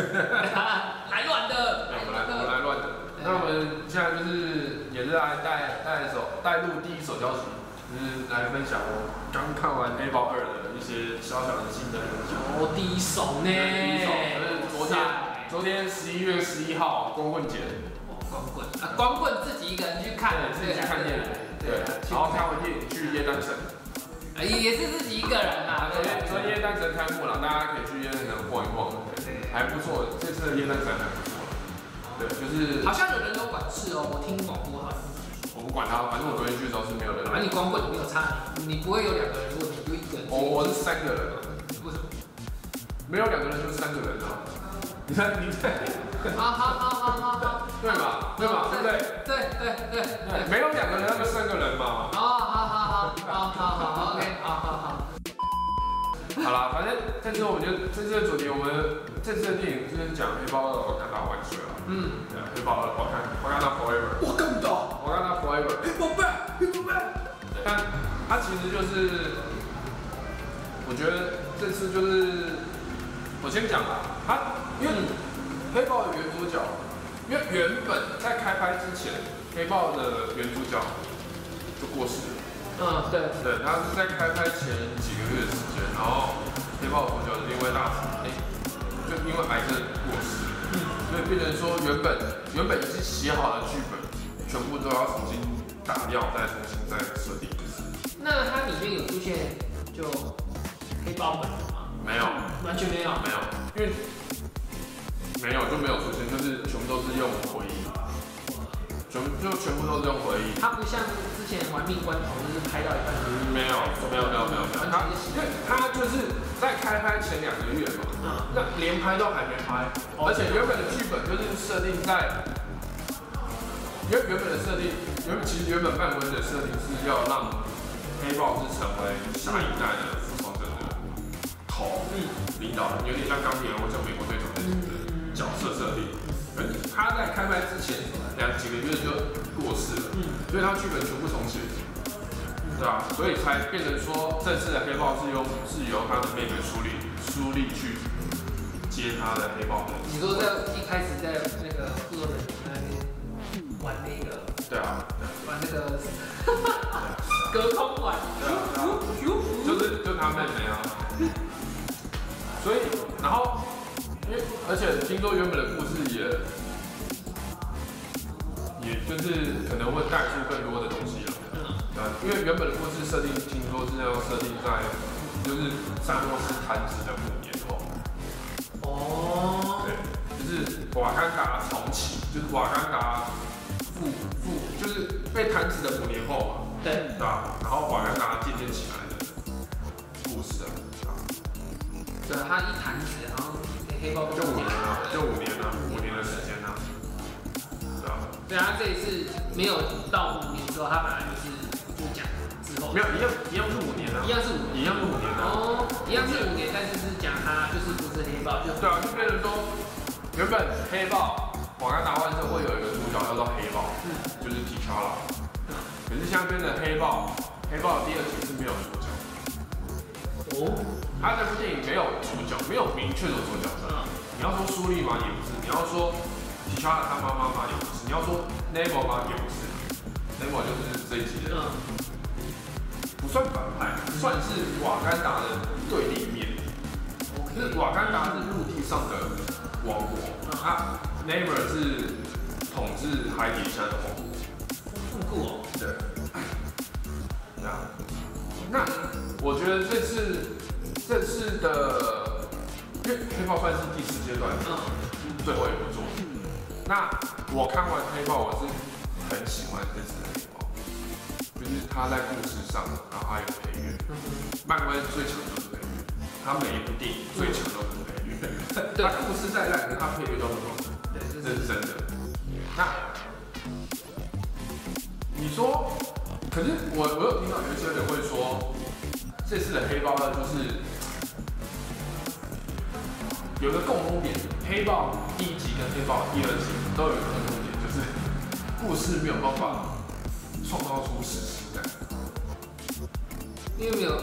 [1.10, 2.84] 来乱的，对，我们来我们来乱的。
[3.22, 7.44] 那我们现在就是也是来带带一首带入第一手消息，
[7.92, 12.00] 就是来分享我刚看完《黑豹二》的一些小小的心得。
[12.56, 13.48] 哦，第一首呢？
[13.50, 13.52] 第
[13.92, 14.96] 一首就是昨天
[15.50, 17.58] 昨天十一月十一号光棍节，
[18.30, 18.64] 光棍。
[18.80, 21.24] 啊，光棍自己一个人去看，自己去看电影，
[21.60, 23.52] 对，然后看完电影去夜单城，
[24.38, 25.92] 哎，也是自己一个人啊。
[25.92, 27.84] 昨天昨天夜诞城开幕了，大家可以
[29.52, 31.34] 还不错，这次的夜诞城还不错。
[32.18, 34.98] 对，就是好像有人都管事哦，我听广播好像。
[35.56, 37.24] 我不管他，反正我昨天去的时候是没有人。
[37.26, 40.26] 反正你光棍你没有差，你不会有两个人，如果你就一个人。
[40.30, 41.20] 哦我是三个人。
[41.84, 42.04] 为什么？
[43.08, 44.46] 没有两个人就是三个人啊！
[45.06, 45.72] 你看，你看。
[46.36, 47.66] 好好好好好好。
[47.82, 48.36] 对吧？
[48.38, 48.68] 对吧？
[48.70, 48.92] 对不对？
[49.24, 50.48] 对对对对。
[50.48, 52.08] 没有两个人，那就三个人嘛。
[52.12, 54.09] 哦，好好好好好好。
[56.42, 61.70] 好了，反正这次我们就这次的主题，我们这次的电影就是讲黑豹二，我看到万岁了。
[61.86, 64.16] 嗯，对，黑豹二好看，我看到 Forever。
[64.24, 65.84] 我看到，我看到 Forever。
[65.84, 67.12] 黑豹版，黑豹版。
[67.62, 67.76] 但
[68.28, 69.36] 它其实就是，
[70.88, 72.56] 我觉得这次就是，
[73.42, 74.92] 我先讲吧，它因为
[75.74, 76.56] 黑豹的原主角，
[77.28, 79.12] 因为原本在开拍之前，
[79.54, 80.80] 黑豹的原主角
[81.80, 82.39] 就过世了。
[82.80, 84.72] 嗯，对，对，他是在开拍前
[85.04, 86.40] 几个月的时间，然后
[86.80, 88.32] 黑豹主角因为大死，哎，
[89.04, 89.76] 就因为癌症
[90.08, 90.80] 过世，嗯，
[91.12, 92.16] 所以变成说原本
[92.54, 94.00] 原本已经写好的剧本，
[94.48, 95.38] 全部都要重新
[95.84, 97.84] 打掉，再重新再设定一次。
[98.18, 99.36] 那它里面有出现
[99.92, 100.08] 就
[101.04, 101.92] 黑豹本人吗？
[102.02, 102.24] 没有，
[102.64, 103.38] 完全没有，没有，
[103.76, 103.92] 因为
[105.42, 107.99] 没有就没有出现，就是全部都是用回忆。
[109.10, 111.02] 全就全部都是用回忆，它不像
[111.34, 113.10] 之前玩命关头，就是拍到一半，
[113.50, 113.74] 没有，
[114.06, 114.86] 没有，没有，没有，没有。
[114.86, 116.30] 他因为它就是
[116.62, 122.46] 在开拍前两个月嘛，那连拍都还没拍，而且原本的剧本就是设定在，
[124.06, 124.94] 因为原本的设定，
[125.26, 127.50] 原其实原本漫威的设定是要让
[128.22, 130.86] 黑豹是成为下一代的复仇者的
[131.66, 132.30] 头，嗯，
[132.62, 134.94] 领导人，有点像钢铁人或者美国队长那种的
[135.34, 136.06] 角色设定。
[136.94, 137.96] 他在开拍之前
[138.36, 139.10] 两几个月就
[139.60, 141.58] 过世了，嗯，所以他剧本全部重写，
[142.78, 143.04] 对啊？
[143.16, 146.90] 所以才变成说这次的黑豹是由是由他的妹妹苏丽
[147.20, 147.98] 苏丽去
[148.88, 149.92] 接他的黑豹的。
[150.12, 150.42] 你说在
[150.74, 152.32] 一开始在那个复仇者
[152.64, 154.40] 那边玩那个？
[154.68, 155.04] 对啊，
[155.46, 155.98] 玩那个
[157.52, 158.98] 隔空玩，对啊，
[159.66, 160.80] 就是就他妹妹啊。
[162.62, 162.76] 所以
[163.22, 163.60] 然后。
[164.70, 166.22] 而且听说原本的故事也，
[168.86, 171.32] 也就是可能会带出更多的东西了。
[171.92, 174.78] 对，因为原本的故事设定，听说是要设定在
[175.42, 175.74] 就是
[176.06, 177.82] 萨诺斯弹指的五年后。
[178.86, 179.82] 哦。
[179.82, 179.90] 对，
[180.38, 183.24] 就是瓦干达重启，就是瓦干达
[183.98, 184.06] 复
[184.38, 186.78] 复，就是被弹指的五年后嘛。
[186.84, 187.10] 对。
[187.18, 187.58] 对吧？
[187.60, 189.26] 然后瓦干达渐渐起来的
[190.30, 190.70] 故事啊。
[192.28, 193.49] 对，他一弹指，然后。
[194.00, 196.72] 黑豹就五年了，就五年了，五年的时间呢，
[198.00, 198.16] 对啊。
[198.48, 199.76] 对啊，这一次没有
[200.10, 201.52] 到五年之后，他本来就是
[202.00, 202.24] 就讲
[202.64, 202.92] 之后。
[202.96, 204.24] 没有，一样一样是五年啊。
[204.24, 205.40] 一样是五，一样是五年啊。
[205.52, 209.52] 哦，一样是五年，但是是讲他就是不是黑豹，就对啊，就变成说，
[210.40, 210.56] 原本
[210.90, 211.52] 黑豹
[211.84, 215.20] 瓦干达万圣会有一个主角叫做黑豹，嗯，就是提查了。
[216.08, 217.36] 可是现在变成黑豹，
[217.70, 219.04] 黑豹第二集是没有主角。
[220.56, 220.72] 哦，
[221.20, 223.68] 他这部电影没有主角，没有明确的主角。
[224.38, 225.18] 你要说苏丽吗？
[225.20, 225.52] 也不是。
[225.60, 226.14] 你要说
[226.66, 227.68] 提查他妈妈吗？
[227.68, 228.06] 也不是。
[228.06, 228.40] 你要说
[228.72, 229.28] Nemo 吗？
[229.28, 229.68] 也不是。
[230.40, 231.60] Nemo 就是这一集的，
[233.18, 236.56] 不算反派，算是瓦干达的对立面。
[237.54, 239.12] 是瓦干达是陆地上的
[239.84, 240.16] 王国，
[240.64, 242.14] 啊，Nemo 是
[242.74, 244.24] 统治海底下的王国。
[245.12, 245.60] 这么酷哦。
[245.78, 245.86] 对。
[247.60, 247.68] 那
[248.70, 248.86] 那
[249.42, 250.56] 我觉得这次
[251.10, 252.38] 这次的。
[253.02, 254.78] 因为黑豹算是第四阶段，嗯，
[255.42, 256.22] 最后一部作品。
[256.86, 257.10] 那
[257.50, 258.70] 我看完黑豹，我是
[259.26, 260.70] 很喜欢这次的黑豹，
[261.58, 263.98] 就是他在故事上，然后还有配乐。
[264.68, 266.06] 漫威最强就是配乐，
[266.44, 268.38] 他每一部电影最强都是配乐。
[268.94, 270.78] 他故事再烂，他配乐都很好。
[271.10, 271.88] 对，这是真的。
[272.76, 272.86] 那
[275.34, 275.90] 你说，
[276.54, 278.70] 可是我我有听到有一些人会说，
[279.48, 280.78] 这次的黑豹呢，就是。
[283.60, 284.34] 有个共通点，
[284.66, 286.64] 黑豹第一集跟黑豹第二集
[286.96, 288.00] 都有一个共通点，就是
[288.80, 289.84] 故事没有办法
[290.66, 291.84] 创造出史诗感。
[293.76, 294.16] 因为没有，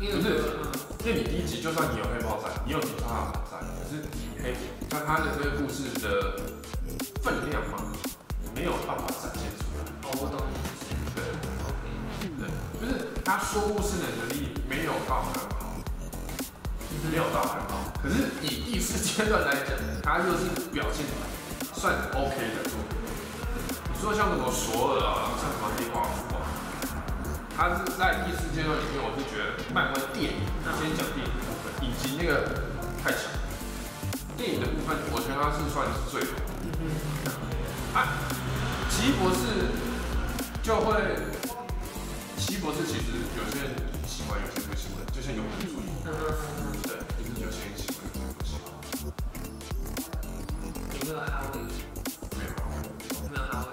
[0.00, 0.72] 因为不是嗯
[1.04, 4.56] 因为你第一集就算你有黑豹在，你有警察马在，可是你黑，
[4.88, 6.40] 但他的这个故事的
[7.20, 7.84] 分量嘛，
[8.54, 9.84] 没有办法展现出来。
[10.08, 10.40] 哦，我懂。
[11.14, 11.20] 对
[12.40, 12.48] 对，
[12.80, 15.20] 就是他说故事的能力没有到
[17.12, 17.92] 没有到很好。
[18.02, 21.04] 可是以第四阶段来讲，他就是表现
[21.76, 22.96] 算 OK 的作品。
[23.92, 26.40] 你说像什么索尔啊，像什么黑寡妇啊，
[27.54, 30.40] 他是在第四阶段里面，我是觉得漫威电影，
[30.80, 32.48] 先讲电影的部分，以及那个
[33.04, 33.28] 太强。
[34.34, 36.48] 电影的部分，我觉得他是算是最好的。
[37.92, 38.16] 啊，
[38.88, 39.68] 奇博士
[40.64, 40.96] 就会，
[42.40, 43.76] 奇博士其实有些人
[44.08, 45.76] 喜欢，有些人不喜欢，就像永恒主
[47.52, 48.64] 有些人喜欢，有些人不喜欢。
[50.98, 51.60] 有没有哈维？
[52.38, 52.40] 没
[53.36, 53.72] 有，哈维？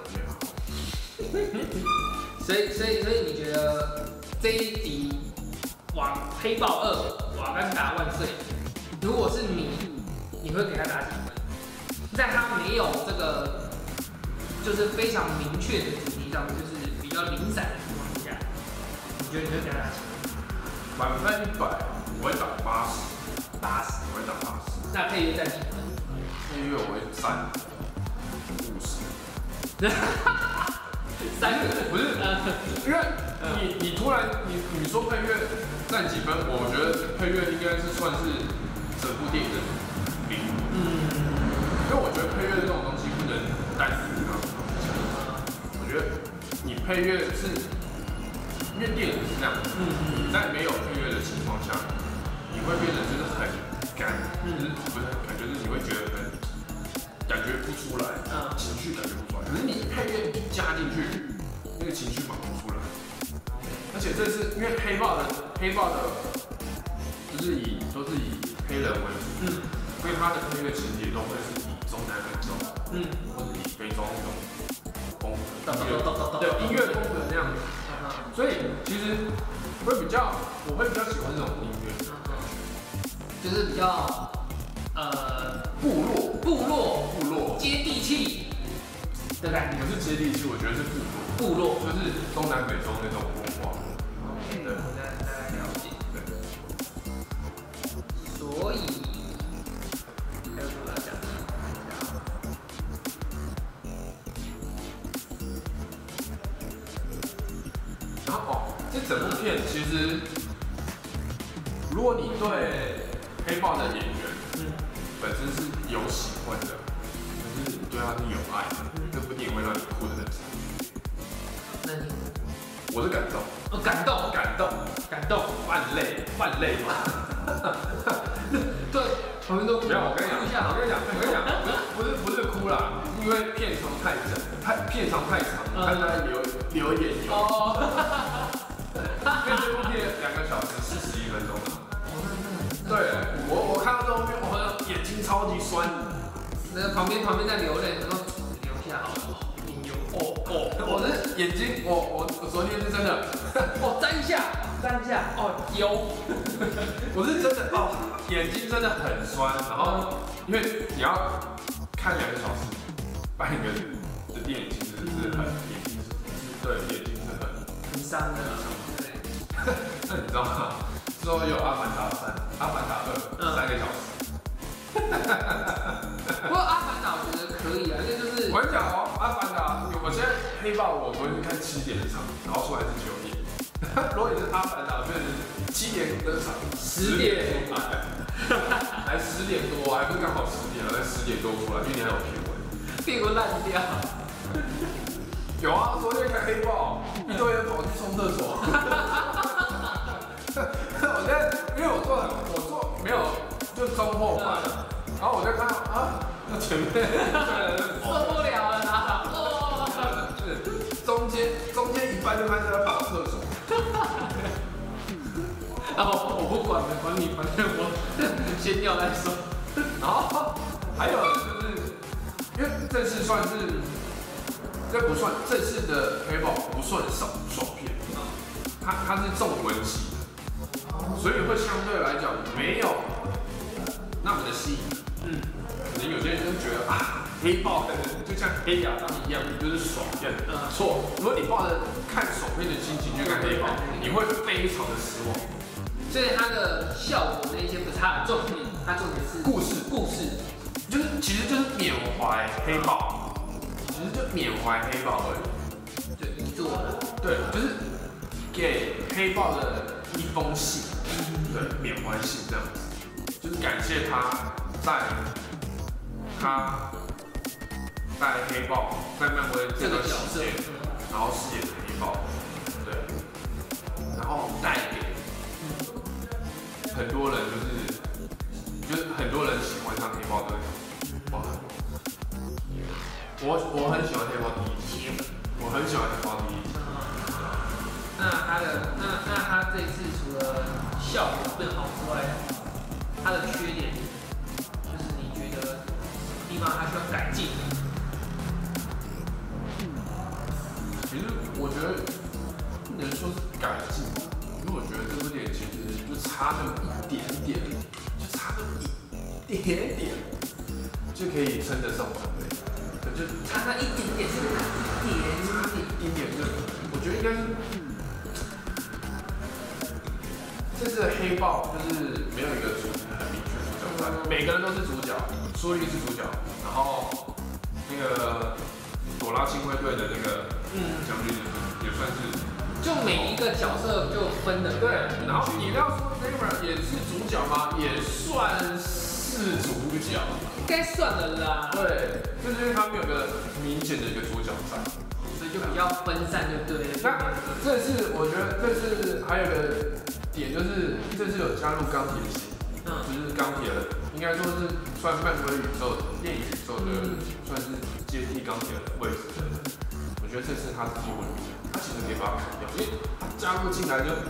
[2.44, 4.10] 所以，所以，所以你觉得
[4.42, 5.14] 这一集
[5.96, 6.92] 《瓦黑豹二》
[7.40, 8.28] 瓦干达万岁，
[9.02, 9.70] 如果是你，
[10.44, 11.34] 你会给他打几分？
[12.16, 13.70] 在他没有这个
[14.66, 18.38] 就是非常明确的主题上，就是比较零散的情况下，
[19.20, 20.04] 你觉得你会给他打几分？
[20.98, 21.64] 满分一百，
[22.22, 22.60] 我会打八十，八十。
[22.62, 23.19] 我会打八十。
[24.94, 25.78] 那配乐占几分？
[26.50, 27.46] 配乐我会占
[28.66, 29.02] 五十。
[31.40, 31.64] 三个。
[31.90, 32.40] 不是，呃，
[32.86, 32.98] 因为
[33.62, 35.36] 你你突然你你说配乐
[35.88, 36.34] 占几分？
[36.50, 38.24] 我觉得配乐应该是算是
[39.02, 39.58] 整部电影的
[40.30, 40.38] 零。
[40.74, 40.78] 嗯，
[41.90, 43.38] 因为我觉得配乐这种东西不能
[43.78, 44.36] 单独拿。
[45.80, 46.20] 我觉得
[46.64, 47.48] 你配乐是，
[48.76, 49.88] 因为电影是这样，嗯
[50.18, 51.74] 你在没有配乐的情况下，
[52.54, 53.48] 你会变得就是很
[53.98, 54.14] 干，
[54.58, 56.18] 就是不是很干，就是你会觉得很
[57.28, 59.46] 感觉不出来，嗯情绪感觉不出来。
[59.50, 61.04] 可是你太愿意加进去，
[61.80, 62.76] 那个情绪马上出来。
[63.94, 65.26] 而且这是因为黑豹的
[65.60, 65.98] 黑豹的，
[67.36, 69.62] 就是以都是以黑人为主，嗯
[70.02, 72.54] 所以他的那个情节都会是以中南美洲
[72.94, 73.04] 嗯，
[73.36, 74.32] 或者以非洲那种
[75.20, 75.34] 风
[75.66, 77.60] 格，对音乐风格那样子。
[77.60, 78.54] 嗯所以
[78.86, 79.18] 其实
[79.86, 80.32] 会比较，
[80.68, 82.16] 我会比较喜欢这种音乐，嗯
[83.44, 84.29] 就是比较
[85.00, 88.48] 呃部落部落部落，接地气
[89.42, 89.90] 的感觉不。
[89.90, 90.84] 是接地气，我觉得是
[91.38, 91.80] 部落，部落。
[91.80, 93.89] 就是东南美洲那种文化。
[118.54, 118.66] 爱，
[119.12, 120.26] 这部电影会让你哭得很。
[121.84, 122.06] 那你
[122.94, 123.42] 我是感动，
[123.72, 124.68] 哦，感动，感动，
[125.10, 126.94] 感动，泛泪，泛泪嘛。
[128.92, 129.02] 对，
[129.48, 131.46] 我们都不要，我跟你讲，我跟你讲，我跟你讲，
[131.96, 136.42] 不是不是不是哭啦，因为片长太长，太片长太长，嗯他在流
[136.74, 137.34] 流眼油。
[137.34, 137.78] 哦，
[138.94, 141.54] 这部片两个小时四十一分钟。
[142.90, 143.14] 对，
[143.46, 145.88] 我我看到这部片，我好像眼睛超级酸。
[146.74, 148.19] 那个旁边旁边在流泪，然后，
[150.50, 153.26] 哦，我的眼睛，我我我昨天是真的，
[153.82, 154.44] 哦，沾一下，
[154.82, 156.10] 沾一下，哦，有。
[157.16, 157.94] 我是真的哦，
[158.30, 159.54] 眼睛真的很酸。
[159.70, 161.14] 然后因为你要
[161.96, 162.66] 看两个小时
[163.38, 163.70] 半个
[164.34, 166.02] 的电影，其实是很眼睛
[166.64, 167.46] 对眼睛是很。
[167.92, 168.42] 很伤的，
[168.98, 169.06] 对。
[170.10, 170.74] 那你知道吗？
[171.22, 172.30] 之后有《阿凡达三》
[172.60, 174.10] 《阿凡达二》嗯三个小时。
[176.48, 180.32] 不过阿凡达我觉得可以啊，因为就是我跟你讲哦，《阿凡达》，我现在
[180.64, 183.36] 黑豹我昨天看七点的场，然后出来是九点。
[184.16, 185.20] 如果你是《阿凡达》，就是
[185.76, 188.08] 七点的场，十点出来，
[189.04, 192.56] 还十点多，还不是刚好十点，在十点多出来，因为你还有片尾。
[193.04, 193.76] 屁股烂掉。
[195.60, 198.56] 有啊，昨天看黑豹，一堆人跑去冲厕所。
[200.56, 203.20] 我在，因为我坐很，我坐没有，
[203.76, 204.64] 就中后排，
[205.20, 206.88] 然后我就看啊，那前面
[212.30, 213.42] 中间一半就开始在跑厕所。
[215.98, 217.80] 然后我不管了，管你，反正我
[218.62, 219.34] 先尿再说。
[220.00, 220.54] 然后
[220.98, 221.68] 还有就是，
[222.58, 223.50] 因为这次算是，
[224.92, 227.92] 这不算这次的黑豹不算爽爽片，
[228.84, 230.16] 它它是重文戏的，
[231.22, 232.96] 所以会相对来讲没有
[234.24, 234.80] 那么的吸引。
[235.26, 235.42] 嗯，
[235.94, 238.10] 可能有些人就觉得啊，黑豹可能就
[238.40, 240.32] 像黑亚当一样，就是爽片。
[240.48, 243.68] 嗯错，如果你抱着看爽片的心情去看黑豹，
[244.02, 245.36] 你会非常的失望。
[246.10, 250.40] 所以它的效果那一些不是它的重点，它重点是故事，故事，
[250.90, 253.36] 就是其实就是缅怀黑豹，
[253.90, 256.16] 其实就缅怀黑豹而已。
[256.16, 257.76] 对，你做的，对，就是
[258.54, 260.84] 给黑豹的一封信，
[261.52, 262.80] 对，缅怀信这样子，
[263.44, 264.32] 就是感谢他
[264.82, 265.04] 在
[266.40, 266.90] 他
[268.20, 270.74] 在黑豹在漫威这这个角色，个期间，嗯
[271.10, 272.18] 然后饰演黑豹，
[272.84, 272.94] 对，
[274.18, 275.00] 然后带给
[276.94, 277.66] 很多人就是
[278.90, 280.68] 就是很多人喜欢上黑豹这个角
[281.32, 281.42] 色，哇，
[283.42, 285.10] 我我很喜欢黑豹第一集，
[285.62, 286.70] 我很喜欢黑豹第一集。
[288.20, 288.66] 那它的
[288.98, 290.44] 那那它这次除了
[291.00, 292.20] 效果更好之外，
[293.24, 293.96] 它的缺点
[294.84, 295.80] 就是你觉得
[296.50, 297.79] 地方它需要改进的。
[301.60, 301.92] 我觉得
[302.88, 304.08] 不能说是改进，
[304.64, 305.76] 因为我觉得这部电影其实
[306.08, 307.60] 就差那么一点点，
[308.16, 308.80] 就差那么
[309.48, 310.16] 一点点，
[311.14, 312.48] 就可以称得上完美。
[313.04, 314.40] 可就差那一点点是
[315.04, 316.48] 一点差一点点，就
[316.96, 317.44] 我觉得应该是，
[320.80, 322.88] 这次的黑豹就是没有一个主
[323.20, 323.52] 很明确
[323.84, 325.12] 主角，每个人都是主角，
[325.60, 326.24] 苏丽是主角，
[326.64, 327.36] 然后
[327.92, 328.56] 那个
[329.20, 331.36] 朵拉亲卫队的那个嗯，将军
[331.84, 332.38] 也算是。
[332.82, 334.90] 就每一个角色就分的对，
[335.28, 337.76] 然后你要说 Neymar 也是主角吗？
[337.78, 340.20] 也算是主角。
[340.60, 343.28] 应该算的啦，对，就是因为他们有个
[343.64, 344.80] 明显的一个主角在。
[345.40, 347.00] 所以就比较分散，就对了。
[347.02, 347.16] 那
[347.64, 349.96] 这次我觉得这次还有个
[350.34, 352.52] 点就是这次有加入钢铁侠，
[352.84, 354.68] 嗯，就是钢铁人，应该说是
[355.00, 356.92] 算漫威宇宙电影宇宙的，
[357.48, 357.72] 算是
[358.08, 359.48] 接替钢铁人的位置的
[360.30, 361.42] 我觉得这次他是替补里面，
[361.74, 364.30] 他其实可以把砍掉，因为他加入进来就，我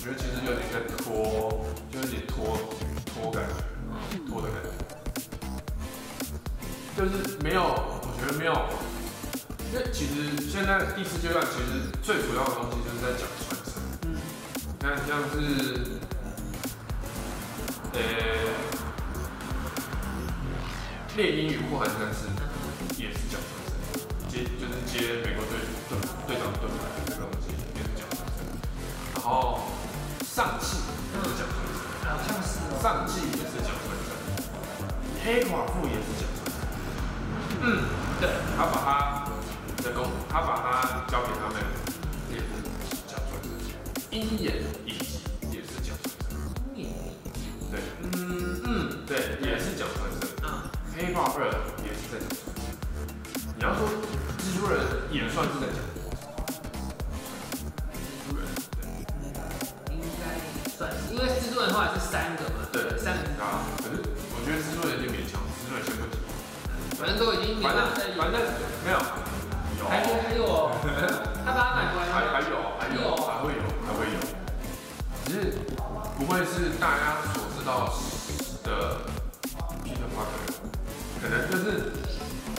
[0.00, 1.60] 觉得其实有点在拖，
[1.92, 2.56] 就有点拖
[3.04, 3.52] 拖感觉，
[4.26, 4.72] 拖的感觉，
[6.96, 8.54] 就是没有，我觉得没有，
[9.70, 13.76] 因为其实现在第四阶段其实最主要的东西就是在讲传承，
[14.08, 14.16] 嗯，
[14.80, 16.00] 看像是，
[17.92, 18.00] 呃，
[21.14, 22.24] 猎鹰与酷寒战士，
[24.36, 25.56] 接就是接美国队
[25.88, 25.96] 队
[26.28, 28.44] 队长盾牌这个东西也是讲传承，
[29.14, 29.64] 然后
[30.28, 30.76] 上汽
[31.08, 32.76] 也是讲传承，好像是哦。
[32.82, 34.12] 上季也是讲传承，
[35.24, 36.68] 黑寡妇也是讲传承，
[37.62, 37.88] 嗯，
[38.20, 38.28] 对，
[38.58, 39.24] 他把他
[39.82, 41.56] 的功，他把他交给他们，
[42.28, 42.44] 也是
[43.08, 43.48] 讲传承，
[44.10, 44.60] 鹰眼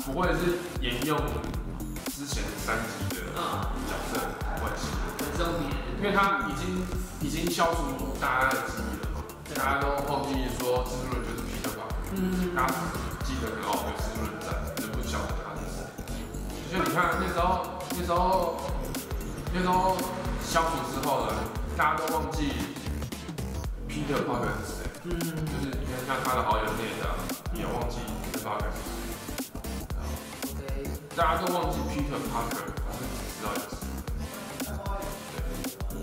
[0.07, 1.17] 不会是沿用
[2.15, 4.17] 之前三集的嗯，角色
[4.57, 4.87] 关系，
[5.19, 5.67] 很周别，
[5.99, 6.87] 因为他已经
[7.19, 9.19] 已经消除大家的记忆了嘛，
[9.53, 12.73] 大家都忘记说蜘蛛人就是 Peter Parker，嗯，大家
[13.25, 14.47] 记得很好有蜘蛛人在，
[14.81, 15.83] 就不晓得他是谁。
[16.71, 17.67] 就你看那时候
[17.99, 18.55] 那时候
[19.53, 19.97] 那时候
[20.41, 21.33] 消除之后呢，
[21.75, 22.53] 大家都忘记
[23.89, 27.97] Peter Parker 是谁，嗯，就是你看像他的好友那的也忘记
[28.31, 28.96] Peter Parker 是谁。
[31.17, 33.73] 大家都忘记 Peter Parker，可是只知道有蜘
[35.89, 35.97] 蛛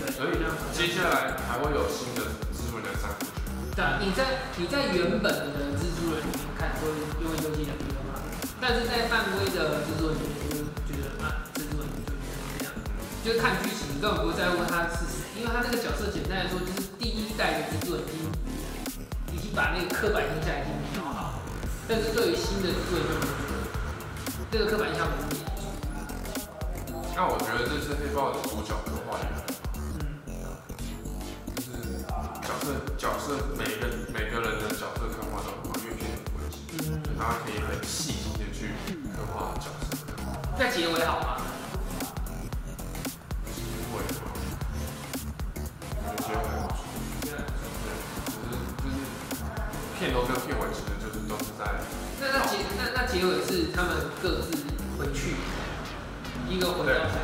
[0.00, 2.24] 对，所以呢接下来还会有新的
[2.56, 3.36] 蜘蛛人三部曲。
[3.76, 6.88] 对，你在你在原本的蜘蛛人里面看会
[7.20, 8.16] 因为就记得比较慢，
[8.56, 12.16] 但是在漫威的蜘蛛人里面就觉得啊，蜘蛛人就
[12.56, 12.72] 这样，
[13.20, 18.24] 就是看剧情，你根本不会在乎他是谁，因为他这个角色简单来说就是第一代的蜘蛛人已经
[19.36, 21.44] 已经把那个刻板印象已经描好，
[21.84, 23.45] 但是对于新的蜘蛛人就没有
[24.50, 25.44] 这个刻板印象不变，
[27.14, 29.80] 那我觉得这次黑豹的主角刻画也很好，嗯，
[31.56, 32.00] 就是
[32.40, 32.64] 角色
[32.96, 33.24] 角色
[33.58, 33.82] 每个
[34.14, 38.70] 每个人的角色刻画都很好，因为片很关系，嗯，大家可以很细心的去
[39.12, 39.96] 刻画角色。
[40.58, 41.36] 那结尾好吗？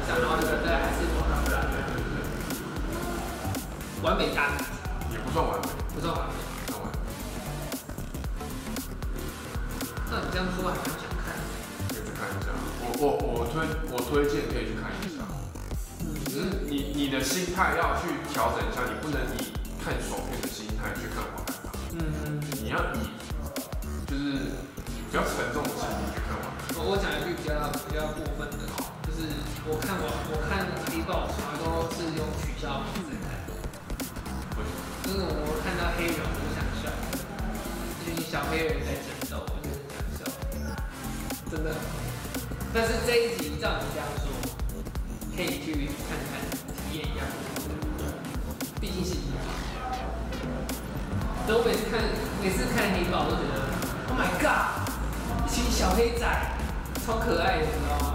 [0.03, 1.01] 一个回到山上，然后一个还是。
[4.03, 4.59] 完美大男
[5.13, 6.35] 也不算完美，不算完美。
[6.67, 6.99] 不算完美，
[10.11, 11.39] 那你这样说还蛮想看。
[11.89, 12.51] 可以去看一下。
[12.83, 13.63] 我我我推
[13.95, 15.23] 我推荐可以去看一下。
[16.27, 23.07] 只是你你的心态要去调整一下，你不能以看爽片的心态去看《瓦干达》，嗯，你要以
[24.11, 24.51] 就是
[25.07, 26.35] 比较沉重的心情去看
[26.75, 27.55] 《》。我我讲一句比较
[27.87, 28.67] 比较过分的，
[29.13, 29.29] 就是
[29.69, 33.37] 我看我我看黑豹从来都是用取消名字看，
[35.05, 36.89] 就是我看到黑人我就想笑，
[38.01, 40.25] 一群小黑人在争斗，我就是想笑，
[41.51, 41.77] 真的。
[42.73, 44.33] 但是这一集照你这样说，
[45.37, 46.41] 可以去看看
[46.73, 47.27] 体验一样，
[48.81, 49.45] 毕竟是一样。
[51.45, 52.01] 所以我每次看
[52.41, 53.61] 每次看黑豹都觉得
[54.09, 54.89] ，Oh my god，
[55.47, 56.25] 一群小黑仔，
[57.05, 58.12] 超可爱的，你知道吗？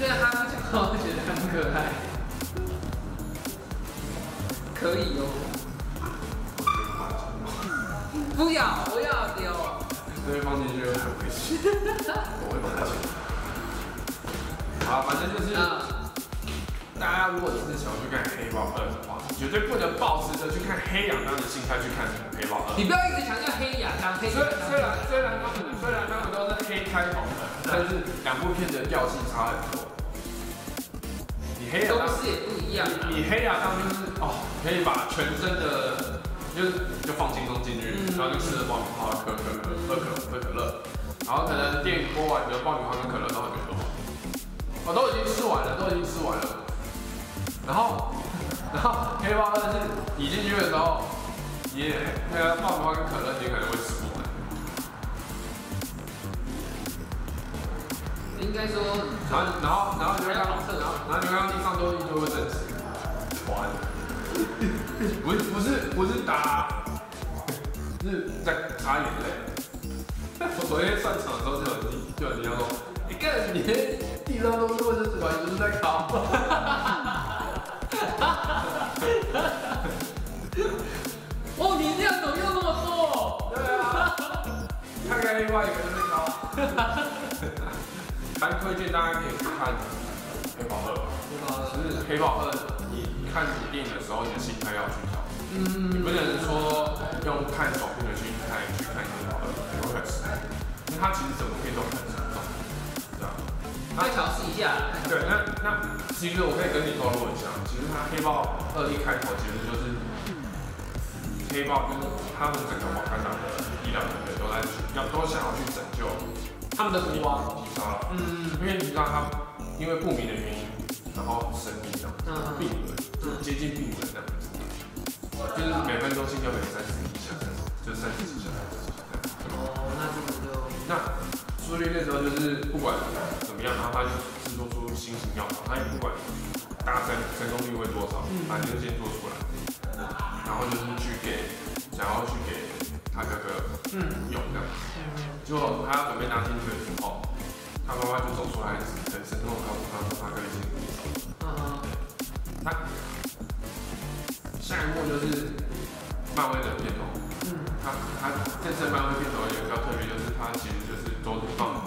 [0.00, 1.92] 就像他不讲话，我觉得很可爱。
[4.74, 5.28] 可以哦，
[8.34, 9.52] 不要，不要丢。
[10.24, 14.88] 这边放进去会很危险，我会把它剪掉。
[14.88, 15.84] 好，反正就是啊，
[16.98, 18.88] 大家如果真的想要去看《黑豹二》
[19.38, 22.06] 绝对不能抱持着去看黑亚当的心态去看
[22.36, 22.74] 《黑豹二》。
[22.76, 24.42] 你不要一直强调黑亚当，黑虽。
[24.68, 29.88] 虽然虽然他们虽然他们都是黑开头的，但是两部片的调性差很多。
[31.58, 33.08] 你黑亚当，公司也不一样啊。
[33.08, 36.20] 你黑亚当就是哦，可以把全身的，
[36.52, 40.82] 就是就放轻松进去，嗯然后就吃着爆米花，可可可喝可喝可乐，
[41.24, 43.80] 然后可能电影播完的爆米花跟可乐都还没喝完，
[44.84, 46.66] 我都已经吃完了，都已经吃完了。
[47.66, 48.12] 然后，
[48.72, 49.78] 然后黑豹二是
[50.16, 51.02] 你进去的时候，
[51.74, 51.92] 你
[52.32, 54.22] 那个爆米花跟可乐你可能会吃不完。
[58.40, 58.80] 应该说，
[59.30, 62.54] 然后，然后，然后你就会看到，测然后，然后你会看到地上都一堆卫生纸，
[63.44, 63.68] 团，
[65.24, 66.84] 不是不是不是打，
[68.02, 69.26] 是在擦眼泪。
[70.40, 72.66] 我昨天上场的时候就有人就有人家说，
[73.08, 73.60] 你看你
[74.24, 76.08] 地上都是卫生纸团，你不是在烤？
[85.38, 86.14] 另外一个在烤。
[88.40, 89.68] 蛮推荐大家可以去看
[90.56, 90.94] 《黑豹二》。
[91.70, 92.50] 只是黑豹二，
[92.90, 95.20] 你看电影的时候，你的心态要去调。
[95.52, 96.94] 嗯你不能说
[97.26, 99.44] 用看爽片的心态去看黑豹二，
[99.82, 100.30] 会很失望，
[100.88, 102.38] 因为它其实整部片都很沉重，
[103.18, 103.34] 对吧？
[103.98, 104.94] 再调试一下。
[105.10, 105.66] 对，那那
[106.14, 109.90] 其实我可以跟你透露一下，其实它黑豹二一开头其实就是
[111.50, 111.98] 黑豹跟
[112.38, 113.36] 他们整个瓦干达的
[113.90, 114.62] 医疗团队都在
[114.94, 116.06] 要都想要去拯救
[116.78, 117.58] 他们的国王。
[117.58, 119.26] 提沙了，嗯因为提沙他
[119.82, 120.62] 因为不明的原因，
[121.10, 124.46] 然后生病这样，嗯病危，就接近病危这样子，
[125.58, 127.34] 就是每分钟心跳可以三十几下，
[127.82, 128.46] 就三十几下。
[129.58, 130.54] 哦，那这个就
[130.86, 130.94] 那
[131.58, 132.94] 苏烈那时候就是不管
[133.42, 134.14] 怎么样，然后他就
[134.46, 136.14] 制作出新型药厂，他也不管
[136.86, 139.34] 大成成功率会多少，反正就先做出来，
[140.46, 141.50] 然后就是去给
[141.90, 142.54] 想要去给
[143.12, 143.50] 他哥哥
[143.92, 143.98] 嗯
[144.30, 144.64] 用这样。
[145.44, 147.20] 结果他准备拿进去的时候，
[147.86, 148.78] 他妈妈就走出来，
[149.10, 151.18] 很生动的告诉他说他哥已经离走了。
[151.42, 151.48] 嗯
[152.62, 152.70] 那
[154.60, 155.50] 下一幕就是
[156.36, 157.02] 漫威的片头，
[157.48, 158.30] 嗯他他
[158.62, 161.80] 这次漫威片头有一个比较特别，就是他其实就是都是放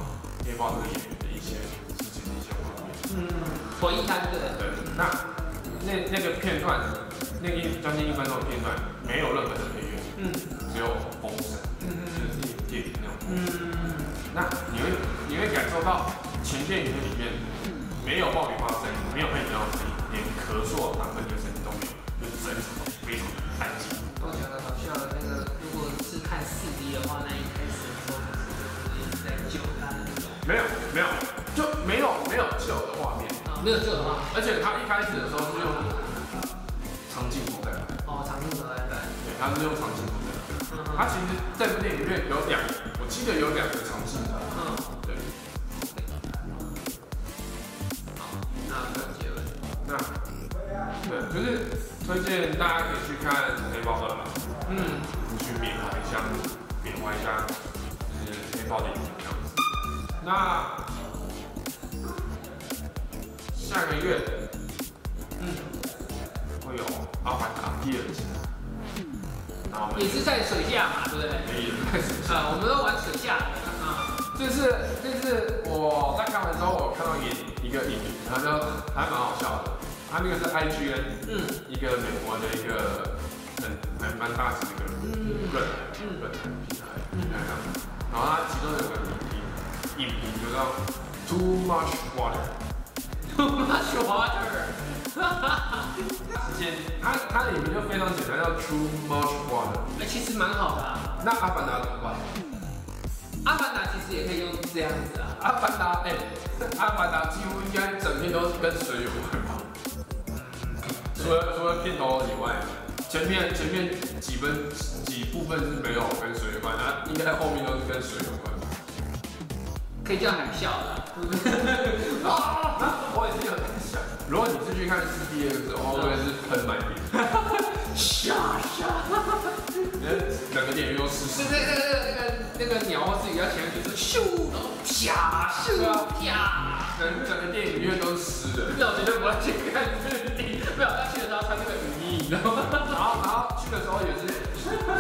[0.44, 1.56] 黑豹这个演员的一些
[2.02, 2.90] 事情的一些画面。
[3.16, 3.30] 嗯，
[3.80, 4.42] 回忆单对。
[4.58, 5.06] 对，那
[5.86, 6.82] 那那个片段，
[7.40, 8.76] 那个一将近一分钟的片段，
[16.74, 17.30] 前电影院里面
[18.04, 23.94] 没有爆米花声音，没有配饮料声音，连咳嗽、打喷嚏的声音都没有，就是整场都非常的安静。
[24.18, 28.18] 我讲的好笑的那个，如果是看四 D 的话，那一开始的时候
[28.90, 30.34] 就是在救他的那种。
[30.50, 30.66] 没有
[30.98, 31.06] 没有，
[31.54, 35.70] 就没有没有救的画面，啊，没有救的话，而且他一开始的时候是用
[37.14, 38.98] 长镜头在拍，哦，长镜头在拍。
[39.22, 40.42] 对，他是用长镜头在拍。
[40.74, 42.62] 嗯他其实这部电影里面有两，
[43.02, 43.98] 我记得有两个长
[51.34, 51.66] 就是
[52.06, 53.34] 推荐大家可以去看
[53.74, 54.24] 《黑豹二》嘛，
[54.70, 54.78] 嗯，
[55.32, 56.22] 你去缅怀一下，
[56.84, 57.42] 缅怀一下
[58.24, 59.50] 就是黑豹的影这样子。
[60.24, 60.78] 那
[63.58, 64.22] 下个月，
[65.40, 65.50] 嗯，
[66.68, 66.84] 会有
[67.24, 68.22] 《阿凡达》第二集，
[69.98, 71.32] 也是在水下嘛，对不对？
[71.60, 73.46] 也是开始啊，我们都玩水下的
[73.82, 74.14] 啊。
[74.38, 74.70] 这次
[75.02, 78.52] 这是我在看完之后，我看到一一个影评，然后就
[78.94, 79.72] 还蛮好笑的。
[80.14, 83.18] 他那个是 IGN 嗯一个美国的一个
[83.58, 83.66] 很
[84.00, 87.58] 还蛮大型的一个润润平台平台上，
[88.14, 88.94] 然后它其中有个
[89.98, 90.70] 影影评就叫
[91.28, 92.46] Too much water。
[93.36, 94.46] Too much water。
[96.60, 99.80] 简它它的影评就非常简单，叫 Too much water。
[100.00, 101.18] 哎，其实蛮好的啊。
[101.26, 102.14] 那阿凡达怎么办？
[103.46, 105.26] 阿凡达其实也可以用这样子啊。
[105.42, 106.14] 阿凡达哎，
[106.78, 109.43] 阿凡达几乎应该整片都是跟水有关吧？
[111.24, 112.52] 除了除了片头以外，
[113.10, 114.70] 前面前面几分
[115.06, 118.52] 几部分是没有跟水有关，那应该后面都是跟水有关。
[120.04, 122.28] 可以叫海啸的？
[122.30, 123.08] 啊！
[123.16, 126.92] 我也是有在想，如果你是去看 4DX 的话，会不会是喷满地？
[127.96, 128.84] 下下。
[130.54, 131.72] 整 个电影都湿那那个
[132.04, 132.20] 那个
[132.60, 134.20] 那个鸟或自己要前面就是咻，
[134.52, 135.72] 然后啪咻
[136.20, 138.76] 啪，整整个电影院都是湿的。
[138.78, 139.88] 那我绝对不要去看
[140.78, 142.66] 没有他去的时候穿那个雨衣，你知道吗？
[142.72, 144.28] 然后然后去的时候也是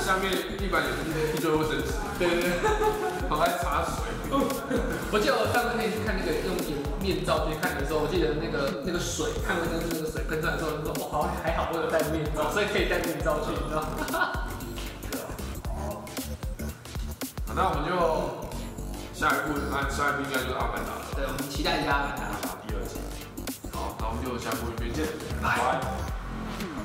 [0.03, 2.59] 下面地板也是一堆卫生纸，对对对。
[3.29, 4.05] 然后还擦水。
[5.12, 13.88] 我记得我上次那次看那个用眼面罩去看的时候，我记得那个那个水，看卫生纸那个水喷出来的时候，就说哇，好还好我有戴面罩，所以可以戴面罩去，你知道吗？
[17.47, 17.93] 好，那我们就
[19.13, 21.05] 下一步，那下一步应该就是阿凡达了。
[21.15, 22.23] 对，我们期待一下阿凡达。
[22.67, 22.97] 第二季。
[24.13, 25.08] 我们就下部影片见，
[25.41, 26.12] 拜拜。